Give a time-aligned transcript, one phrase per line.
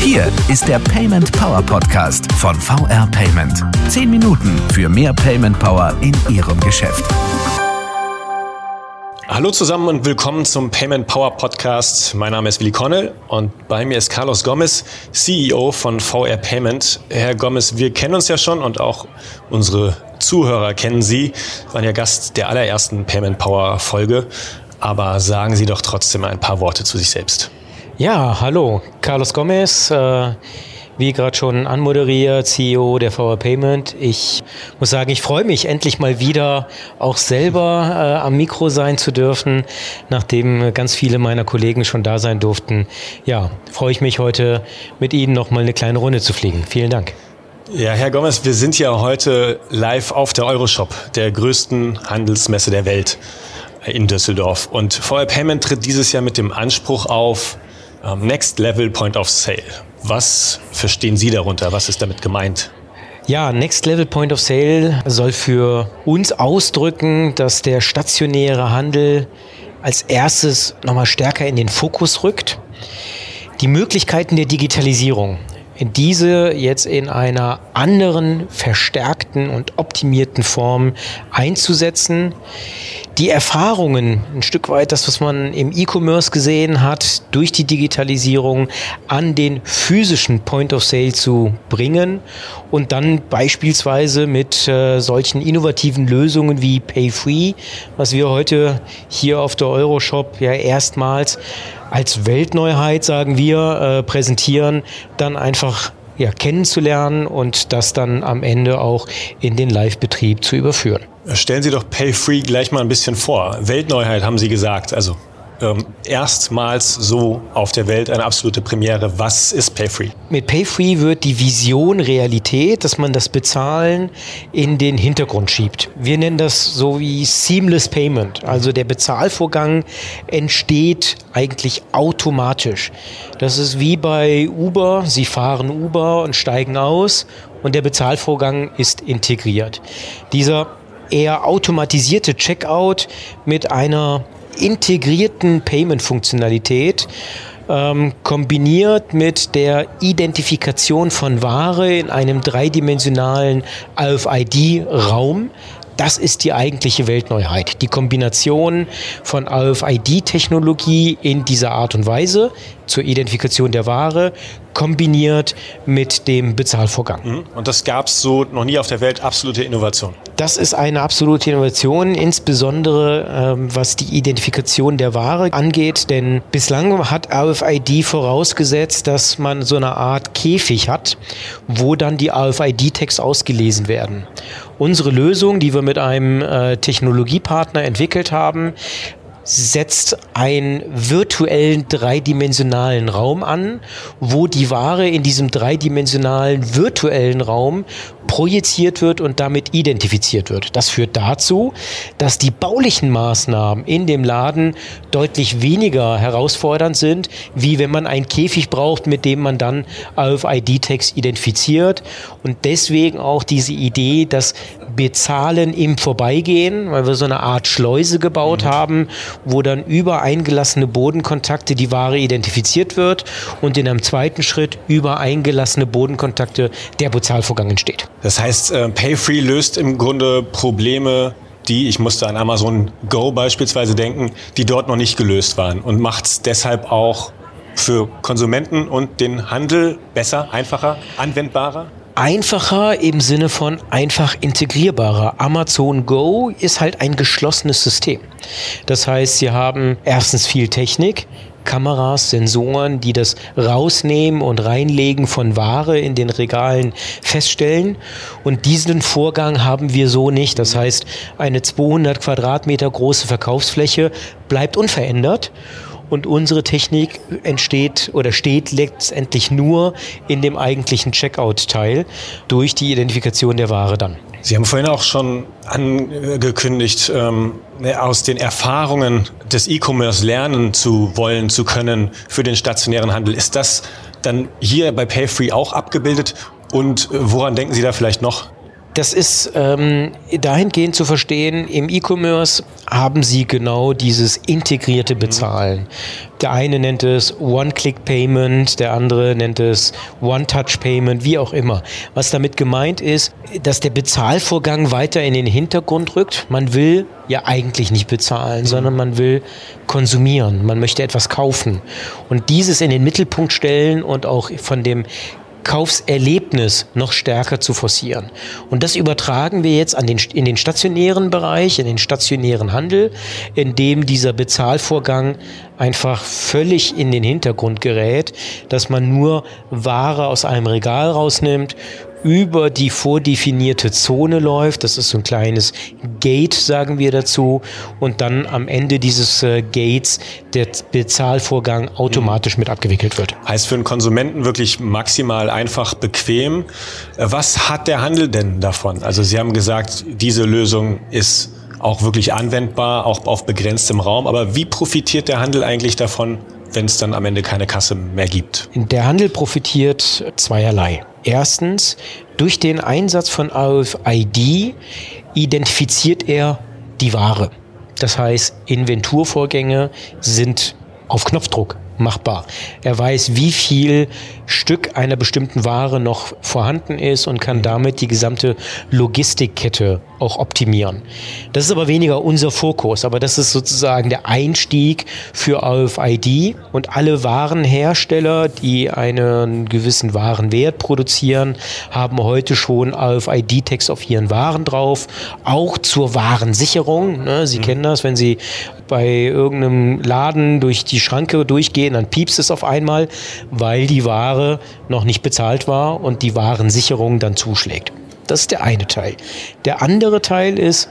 [0.00, 3.62] Hier ist der Payment Power Podcast von VR Payment.
[3.88, 7.04] Zehn Minuten für mehr Payment Power in Ihrem Geschäft.
[9.28, 12.16] Hallo zusammen und willkommen zum Payment Power Podcast.
[12.16, 16.98] Mein Name ist Willi Connell und bei mir ist Carlos Gomez, CEO von VR Payment.
[17.10, 19.06] Herr Gomez, wir kennen uns ja schon und auch
[19.50, 21.32] unsere Zuhörer kennen Sie.
[21.68, 24.26] Sie waren ja Gast der allerersten Payment Power Folge.
[24.80, 27.50] Aber sagen Sie doch trotzdem ein paar Worte zu sich selbst.
[27.98, 30.30] Ja, hallo, Carlos Gomez, äh,
[30.98, 33.96] wie gerade schon anmoderiert, CEO der VR Payment.
[33.98, 34.42] Ich
[34.78, 36.68] muss sagen, ich freue mich endlich mal wieder
[37.00, 39.64] auch selber äh, am Mikro sein zu dürfen,
[40.10, 42.86] nachdem ganz viele meiner Kollegen schon da sein durften.
[43.24, 44.62] Ja, freue ich mich heute
[45.00, 46.64] mit Ihnen noch mal eine kleine Runde zu fliegen.
[46.68, 47.14] Vielen Dank.
[47.72, 52.84] Ja, Herr Gomez, wir sind ja heute live auf der Euroshop, der größten Handelsmesse der
[52.86, 53.18] Welt
[53.90, 54.68] in Düsseldorf.
[54.70, 57.58] Und VR Payment tritt dieses Jahr mit dem Anspruch auf,
[58.04, 59.62] ähm, Next Level Point of Sale.
[60.02, 61.72] Was verstehen Sie darunter?
[61.72, 62.70] Was ist damit gemeint?
[63.26, 69.26] Ja, Next Level Point of Sale soll für uns ausdrücken, dass der stationäre Handel
[69.82, 72.58] als erstes nochmal stärker in den Fokus rückt.
[73.60, 75.38] Die Möglichkeiten der Digitalisierung
[75.80, 80.94] diese jetzt in einer anderen, verstärkten und optimierten Form
[81.30, 82.34] einzusetzen.
[83.18, 88.68] Die Erfahrungen, ein Stück weit das, was man im E-Commerce gesehen hat, durch die Digitalisierung
[89.08, 92.20] an den physischen Point of Sale zu bringen
[92.70, 97.54] und dann beispielsweise mit äh, solchen innovativen Lösungen wie Pay Free,
[97.96, 101.40] was wir heute hier auf der Euroshop ja erstmals
[101.90, 104.82] als Weltneuheit, sagen wir, äh, präsentieren,
[105.16, 109.06] dann einfach ja, kennenzulernen und das dann am Ende auch
[109.40, 111.02] in den Live-Betrieb zu überführen.
[111.32, 113.56] Stellen Sie doch Pay Free gleich mal ein bisschen vor.
[113.60, 114.92] Weltneuheit haben Sie gesagt.
[114.92, 115.16] Also
[115.60, 119.18] ähm, erstmals so auf der Welt eine absolute Premiere.
[119.18, 120.10] Was ist Payfree?
[120.30, 124.10] Mit Payfree wird die Vision Realität, dass man das Bezahlen
[124.52, 125.90] in den Hintergrund schiebt.
[125.96, 128.44] Wir nennen das so wie Seamless Payment.
[128.44, 129.84] Also der Bezahlvorgang
[130.26, 132.92] entsteht eigentlich automatisch.
[133.38, 135.04] Das ist wie bei Uber.
[135.06, 137.26] Sie fahren Uber und steigen aus
[137.62, 139.80] und der Bezahlvorgang ist integriert.
[140.32, 140.68] Dieser
[141.10, 143.08] eher automatisierte Checkout
[143.46, 144.24] mit einer
[144.60, 147.08] integrierten Payment-Funktionalität
[147.68, 153.62] ähm, kombiniert mit der Identifikation von Ware in einem dreidimensionalen
[154.00, 155.50] RFID-Raum.
[155.98, 157.82] Das ist die eigentliche Weltneuheit.
[157.82, 158.86] Die Kombination
[159.24, 162.52] von RFID-Technologie in dieser Art und Weise
[162.86, 164.32] zur Identifikation der Ware
[164.74, 165.56] kombiniert
[165.86, 167.20] mit dem Bezahlvorgang.
[167.24, 167.44] Mhm.
[167.56, 170.14] Und das gab es so noch nie auf der Welt, absolute Innovation.
[170.36, 177.10] Das ist eine absolute Innovation, insbesondere ähm, was die Identifikation der Ware angeht, denn bislang
[177.10, 181.18] hat RFID vorausgesetzt, dass man so eine Art Käfig hat,
[181.66, 184.28] wo dann die RFID-Tags ausgelesen werden.
[184.78, 188.74] Unsere Lösung, die wir mit einem äh, Technologiepartner entwickelt haben,
[189.42, 193.80] setzt einen virtuellen dreidimensionalen Raum an,
[194.20, 197.86] wo die Ware in diesem dreidimensionalen virtuellen Raum
[198.28, 200.76] projiziert wird und damit identifiziert wird.
[200.76, 201.72] Das führt dazu,
[202.18, 204.76] dass die baulichen Maßnahmen in dem Laden
[205.10, 209.84] deutlich weniger herausfordernd sind, wie wenn man einen Käfig braucht, mit dem man dann
[210.14, 212.04] auf ID-Tags identifiziert.
[212.44, 214.54] Und deswegen auch diese Idee, dass
[214.98, 218.68] Bezahlen im Vorbeigehen, weil wir so eine Art Schleuse gebaut mhm.
[218.68, 219.08] haben,
[219.44, 223.24] wo dann über eingelassene Bodenkontakte die Ware identifiziert wird
[223.62, 228.08] und in einem zweiten Schritt über eingelassene Bodenkontakte der Bezahlvorgang entsteht.
[228.22, 231.36] Das heißt, äh, Payfree löst im Grunde Probleme,
[231.68, 236.00] die, ich musste an Amazon Go beispielsweise denken, die dort noch nicht gelöst waren und
[236.00, 237.30] macht es deshalb auch
[237.76, 241.86] für Konsumenten und den Handel besser, einfacher, anwendbarer?
[242.18, 245.36] Einfacher im Sinne von einfach integrierbarer.
[245.38, 248.18] Amazon Go ist halt ein geschlossenes System.
[248.86, 251.28] Das heißt, sie haben erstens viel Technik,
[251.62, 257.96] Kameras, Sensoren, die das Rausnehmen und Reinlegen von Ware in den Regalen feststellen.
[258.42, 260.58] Und diesen Vorgang haben wir so nicht.
[260.58, 261.06] Das heißt,
[261.36, 264.10] eine 200 Quadratmeter große Verkaufsfläche
[264.48, 265.52] bleibt unverändert
[266.10, 269.94] und unsere Technik entsteht oder steht letztendlich nur
[270.28, 272.06] in dem eigentlichen Checkout-Teil
[272.48, 274.16] durch die Identifikation der Ware dann.
[274.40, 277.54] Sie haben vorhin auch schon angekündigt, ähm,
[277.98, 283.34] aus den Erfahrungen des E-Commerce lernen zu wollen, zu können für den stationären Handel.
[283.34, 283.82] Ist das
[284.22, 286.34] dann hier bei Payfree auch abgebildet?
[286.72, 288.50] Und äh, woran denken Sie da vielleicht noch?
[288.98, 290.10] Das ist ähm,
[290.40, 295.86] dahingehend zu verstehen, im E-Commerce haben Sie genau dieses integrierte Bezahlen.
[296.40, 301.84] Der eine nennt es One-Click-Payment, der andere nennt es One-Touch-Payment, wie auch immer.
[302.14, 306.46] Was damit gemeint ist, dass der Bezahlvorgang weiter in den Hintergrund rückt.
[306.48, 309.42] Man will ja eigentlich nicht bezahlen, sondern man will
[309.86, 310.66] konsumieren.
[310.66, 311.82] Man möchte etwas kaufen.
[312.28, 315.04] Und dieses in den Mittelpunkt stellen und auch von dem
[315.64, 318.30] Kaufserlebnis noch stärker zu forcieren.
[318.70, 323.10] Und das übertragen wir jetzt an den, in den stationären Bereich, in den stationären Handel,
[323.54, 325.36] in dem dieser Bezahlvorgang
[325.76, 328.32] einfach völlig in den Hintergrund gerät,
[328.68, 331.76] dass man nur Ware aus einem Regal rausnimmt,
[332.22, 334.84] über die vordefinierte Zone läuft.
[334.84, 335.72] Das ist so ein kleines
[336.20, 337.62] Gate, sagen wir dazu.
[338.00, 340.20] Und dann am Ende dieses äh, Gates
[340.54, 342.62] der Bezahlvorgang automatisch mhm.
[342.62, 343.34] mit abgewickelt wird.
[343.46, 346.64] Heißt für einen Konsumenten wirklich maximal einfach bequem.
[347.16, 349.02] Äh, was hat der Handel denn davon?
[349.02, 354.26] Also Sie haben gesagt, diese Lösung ist auch wirklich anwendbar, auch auf begrenztem Raum.
[354.26, 356.38] Aber wie profitiert der Handel eigentlich davon,
[356.72, 358.68] wenn es dann am Ende keine Kasse mehr gibt?
[358.74, 361.04] Der Handel profitiert zweierlei.
[361.24, 361.96] Erstens,
[362.36, 364.74] durch den Einsatz von RFID
[365.34, 366.60] identifiziert er
[367.00, 367.50] die Ware.
[367.98, 370.76] Das heißt, Inventurvorgänge sind
[371.08, 372.44] auf Knopfdruck machbar.
[372.82, 374.08] Er weiß, wie viel
[374.46, 378.56] Stück einer bestimmten Ware noch vorhanden ist und kann damit die gesamte
[378.90, 381.02] Logistikkette auch optimieren.
[381.52, 386.96] Das ist aber weniger unser Fokus, aber das ist sozusagen der Einstieg für RFID und
[386.96, 391.56] alle Warenhersteller, die einen gewissen Warenwert produzieren,
[391.90, 395.06] haben heute schon RFID-Text auf ihren Waren drauf,
[395.44, 397.24] auch zur Warensicherung.
[397.24, 397.46] Ne?
[397.46, 397.62] Sie mhm.
[397.62, 398.38] kennen das, wenn Sie
[398.88, 403.08] bei irgendeinem Laden durch die Schranke durchgehen, dann piepst es auf einmal,
[403.50, 404.58] weil die Ware
[404.88, 407.92] noch nicht bezahlt war und die Warensicherung dann zuschlägt.
[408.26, 409.16] Das ist der eine Teil.
[409.64, 410.88] Der andere Teil ist,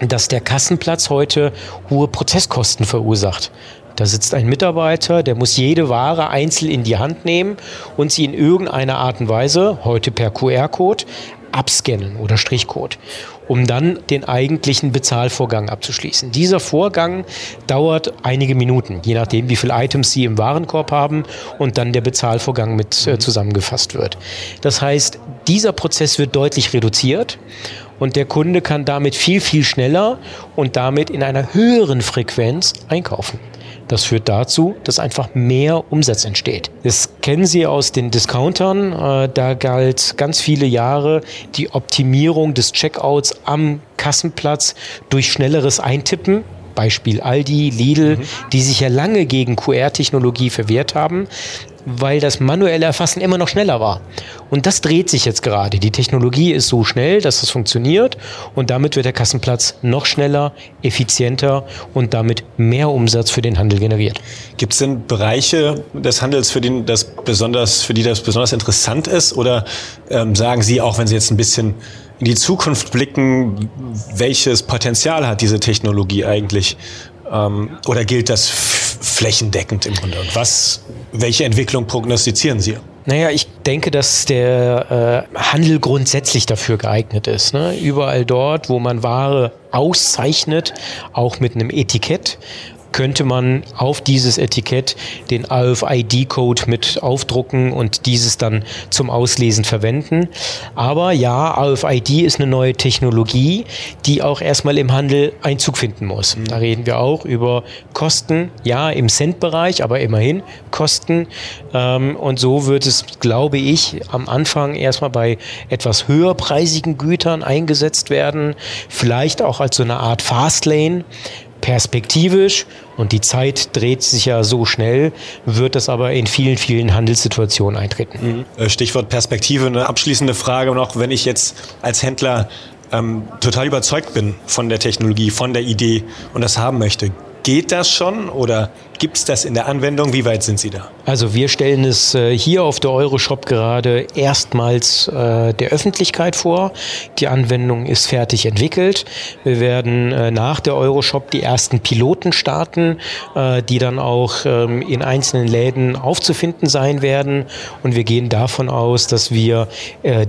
[0.00, 1.52] dass der Kassenplatz heute
[1.90, 3.52] hohe Prozesskosten verursacht.
[3.96, 7.56] Da sitzt ein Mitarbeiter, der muss jede Ware einzeln in die Hand nehmen
[7.96, 11.04] und sie in irgendeiner Art und Weise, heute per QR-Code,
[11.52, 12.98] abscannen oder Strichcode,
[13.48, 16.32] um dann den eigentlichen Bezahlvorgang abzuschließen.
[16.32, 17.24] Dieser Vorgang
[17.66, 21.24] dauert einige Minuten, je nachdem, wie viele Items Sie im Warenkorb haben
[21.58, 24.18] und dann der Bezahlvorgang mit äh, zusammengefasst wird.
[24.60, 25.18] Das heißt,
[25.48, 27.38] dieser Prozess wird deutlich reduziert
[27.98, 30.18] und der Kunde kann damit viel, viel schneller
[30.56, 33.38] und damit in einer höheren Frequenz einkaufen.
[33.88, 36.70] Das führt dazu, dass einfach mehr Umsatz entsteht.
[36.82, 38.92] Das kennen Sie aus den Discountern.
[38.92, 41.20] Äh, da galt ganz viele Jahre
[41.54, 44.74] die Optimierung des Checkouts am Kassenplatz
[45.10, 46.44] durch schnelleres Eintippen.
[46.74, 48.22] Beispiel Aldi, Lidl, mhm.
[48.52, 51.28] die sich ja lange gegen QR-Technologie verwehrt haben
[51.86, 54.00] weil das manuelle Erfassen immer noch schneller war.
[54.50, 55.78] Und das dreht sich jetzt gerade.
[55.78, 58.16] Die Technologie ist so schnell, dass es funktioniert
[58.54, 60.52] und damit wird der Kassenplatz noch schneller,
[60.82, 64.20] effizienter und damit mehr Umsatz für den Handel generiert.
[64.56, 69.06] Gibt es denn Bereiche des Handels, für, den das besonders, für die das besonders interessant
[69.06, 69.36] ist?
[69.36, 69.64] Oder
[70.10, 71.74] ähm, sagen Sie, auch wenn Sie jetzt ein bisschen
[72.20, 73.68] in die Zukunft blicken,
[74.14, 76.76] welches Potenzial hat diese Technologie eigentlich?
[77.30, 78.48] Ähm, oder gilt das
[79.04, 80.20] flächendeckend im Grunde?
[80.20, 82.76] Und was, welche Entwicklung prognostizieren Sie?
[83.06, 87.52] Naja, ich denke, dass der äh, Handel grundsätzlich dafür geeignet ist.
[87.52, 87.76] Ne?
[87.78, 90.72] Überall dort, wo man Ware auszeichnet,
[91.12, 92.38] auch mit einem Etikett,
[92.94, 94.94] könnte man auf dieses Etikett
[95.28, 100.28] den RFID-Code mit aufdrucken und dieses dann zum Auslesen verwenden.
[100.76, 103.64] Aber ja, RFID ist eine neue Technologie,
[104.06, 106.36] die auch erstmal im Handel Einzug finden muss.
[106.36, 106.44] Mhm.
[106.44, 111.26] Da reden wir auch über Kosten, ja, im Cent-Bereich, aber immerhin Kosten.
[111.72, 118.10] Ähm, und so wird es, glaube ich, am Anfang erstmal bei etwas höherpreisigen Gütern eingesetzt
[118.10, 118.54] werden.
[118.88, 121.04] Vielleicht auch als so eine Art Fastlane
[121.64, 122.66] perspektivisch
[122.98, 125.12] und die Zeit dreht sich ja so schnell,
[125.46, 128.44] wird das aber in vielen, vielen Handelssituationen eintreten.
[128.58, 128.62] Mhm.
[128.62, 132.50] Äh, Stichwort Perspektive, eine abschließende Frage noch, wenn ich jetzt als Händler
[132.92, 136.04] ähm, total überzeugt bin von der Technologie, von der Idee
[136.34, 137.12] und das haben möchte,
[137.44, 140.14] Geht das schon oder gibt es das in der Anwendung?
[140.14, 140.88] Wie weit sind Sie da?
[141.04, 146.72] Also wir stellen es äh, hier auf der Euroshop gerade erstmals äh, der Öffentlichkeit vor.
[147.18, 149.04] Die Anwendung ist fertig entwickelt.
[149.44, 152.98] Wir werden äh, nach der Euroshop die ersten Piloten starten,
[153.68, 157.44] die dann auch ähm, in einzelnen Läden aufzufinden sein werden.
[157.82, 159.68] Und wir gehen davon aus, dass wir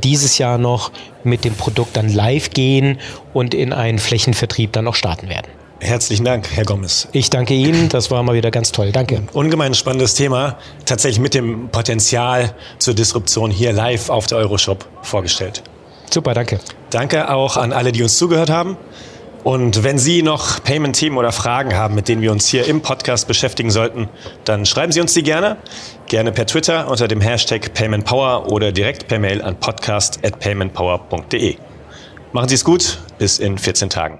[0.03, 0.91] dieses Jahr noch
[1.23, 2.99] mit dem Produkt dann live gehen
[3.33, 5.54] und in einen Flächenvertrieb dann auch starten werden.
[5.85, 7.07] Herzlichen Dank, Herr Gomez.
[7.11, 8.91] Ich danke Ihnen, das war mal wieder ganz toll.
[8.91, 9.21] Danke.
[9.33, 15.61] Ungemein spannendes Thema, tatsächlich mit dem Potenzial zur Disruption hier live auf der Euroshop vorgestellt.
[16.11, 16.59] Super, danke.
[16.89, 18.77] Danke auch an alle, die uns zugehört haben.
[19.43, 23.27] Und wenn Sie noch Payment-Themen oder Fragen haben, mit denen wir uns hier im Podcast
[23.27, 24.09] beschäftigen sollten,
[24.43, 25.57] dann schreiben Sie uns die gerne.
[26.07, 31.57] Gerne per Twitter unter dem Hashtag PaymentPower oder direkt per Mail an podcast.paymentpower.de.
[32.31, 34.19] Machen Sie es gut, bis in 14 Tagen.